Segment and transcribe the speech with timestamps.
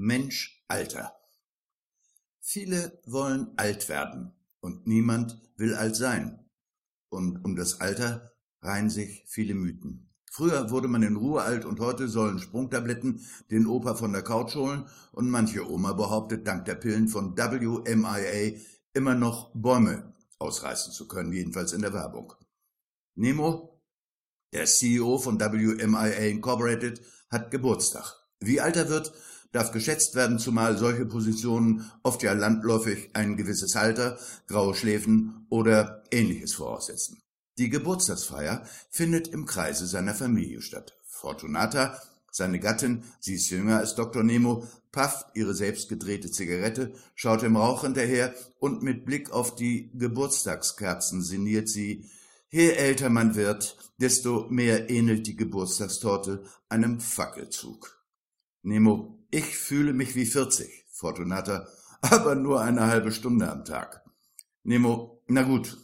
[0.00, 1.12] Mensch Alter.
[2.40, 6.48] Viele wollen alt werden und niemand will alt sein.
[7.10, 10.10] Und um das Alter reihen sich viele Mythen.
[10.32, 14.54] Früher wurde man in Ruhe alt und heute sollen Sprungtabletten den Opa von der Couch
[14.54, 18.58] holen und manche Oma behauptet, dank der Pillen von WMIA
[18.94, 22.32] immer noch Bäume ausreißen zu können, jedenfalls in der Werbung.
[23.16, 23.82] Nemo,
[24.54, 28.14] der CEO von WMIA Incorporated, hat Geburtstag.
[28.40, 29.12] Wie alt er wird,
[29.52, 36.04] darf geschätzt werden, zumal solche Positionen oft ja landläufig ein gewisses Alter, graue Schläfen oder
[36.10, 37.20] ähnliches voraussetzen.
[37.58, 40.96] Die Geburtstagsfeier findet im Kreise seiner Familie statt.
[41.04, 42.00] Fortunata,
[42.30, 44.22] seine Gattin, sie ist jünger als Dr.
[44.22, 49.90] Nemo, pafft ihre selbst gedrehte Zigarette, schaut dem Rauch hinterher und mit Blick auf die
[49.94, 52.08] Geburtstagskerzen sinniert sie,
[52.50, 58.00] je älter man wird, desto mehr ähnelt die Geburtstagstorte einem Fackelzug.
[58.62, 61.68] Nemo, ich fühle mich wie 40, Fortunata,
[62.02, 64.04] aber nur eine halbe Stunde am Tag.
[64.62, 65.78] Nemo, na gut,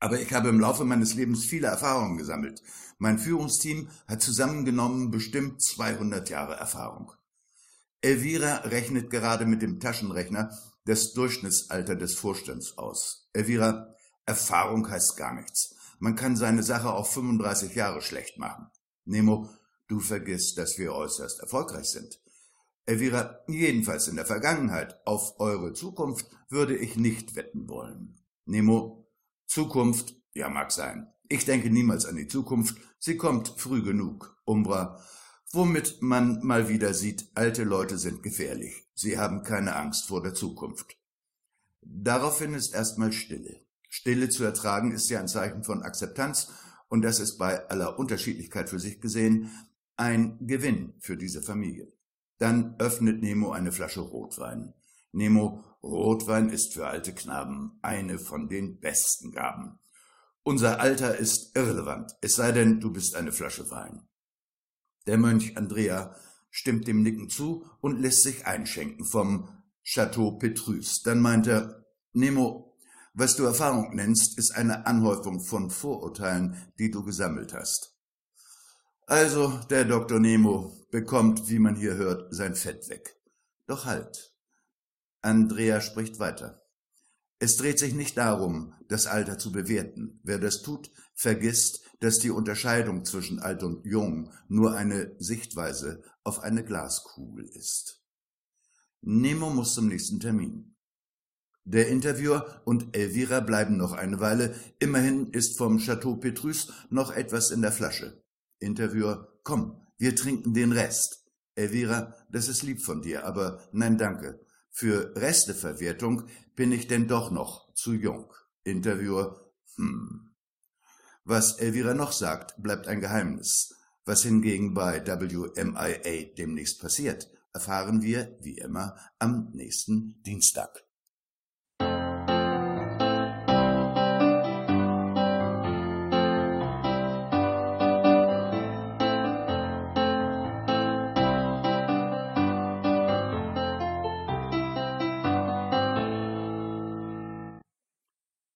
[0.00, 2.62] aber ich habe im Laufe meines Lebens viele Erfahrungen gesammelt.
[2.98, 7.12] Mein Führungsteam hat zusammengenommen bestimmt 200 Jahre Erfahrung.
[8.00, 13.28] Elvira rechnet gerade mit dem Taschenrechner das Durchschnittsalter des Vorstands aus.
[13.32, 13.94] Elvira,
[14.24, 15.74] Erfahrung heißt gar nichts.
[15.98, 18.70] Man kann seine Sache auf 35 Jahre schlecht machen.
[19.04, 19.48] Nemo,
[19.88, 22.20] du vergisst, dass wir äußerst erfolgreich sind.
[22.88, 28.18] Elvira, jedenfalls in der Vergangenheit, auf eure Zukunft würde ich nicht wetten wollen.
[28.46, 29.06] Nemo,
[29.46, 31.06] Zukunft, ja mag sein.
[31.28, 34.40] Ich denke niemals an die Zukunft, sie kommt früh genug.
[34.46, 35.04] Umbra,
[35.52, 38.86] womit man mal wieder sieht, alte Leute sind gefährlich.
[38.94, 40.96] Sie haben keine Angst vor der Zukunft.
[41.82, 43.60] Daraufhin ist erstmal Stille.
[43.90, 46.52] Stille zu ertragen ist ja ein Zeichen von Akzeptanz
[46.88, 49.50] und das ist bei aller Unterschiedlichkeit für sich gesehen
[49.98, 51.92] ein Gewinn für diese Familie.
[52.38, 54.74] Dann öffnet Nemo eine Flasche Rotwein.
[55.12, 59.78] Nemo, Rotwein ist für alte Knaben eine von den besten Gaben.
[60.42, 64.08] Unser Alter ist irrelevant, es sei denn, du bist eine Flasche Wein.
[65.06, 66.14] Der Mönch Andrea
[66.50, 69.48] stimmt dem Nicken zu und lässt sich einschenken vom
[69.84, 71.02] Chateau Petrus.
[71.02, 72.76] Dann meint er, Nemo,
[73.14, 77.97] was du Erfahrung nennst, ist eine Anhäufung von Vorurteilen, die du gesammelt hast.
[79.10, 80.20] Also, der Dr.
[80.20, 83.16] Nemo bekommt, wie man hier hört, sein Fett weg.
[83.66, 84.34] Doch halt,
[85.22, 86.62] Andrea spricht weiter.
[87.38, 90.20] Es dreht sich nicht darum, das Alter zu bewerten.
[90.24, 96.40] Wer das tut, vergisst, dass die Unterscheidung zwischen alt und jung nur eine Sichtweise auf
[96.40, 98.04] eine Glaskugel ist.
[99.00, 100.76] Nemo muss zum nächsten Termin.
[101.64, 104.54] Der Interviewer und Elvira bleiben noch eine Weile.
[104.80, 108.22] Immerhin ist vom Chateau Petrus noch etwas in der Flasche.
[108.58, 111.24] Interviewer, komm, wir trinken den Rest.
[111.54, 114.40] Elvira, das ist lieb von dir, aber nein, danke.
[114.70, 118.32] Für Resteverwertung bin ich denn doch noch zu jung.
[118.62, 120.34] Interviewer, hm.
[121.24, 123.74] Was Elvira noch sagt, bleibt ein Geheimnis.
[124.06, 130.87] Was hingegen bei WMIA demnächst passiert, erfahren wir, wie immer, am nächsten Dienstag.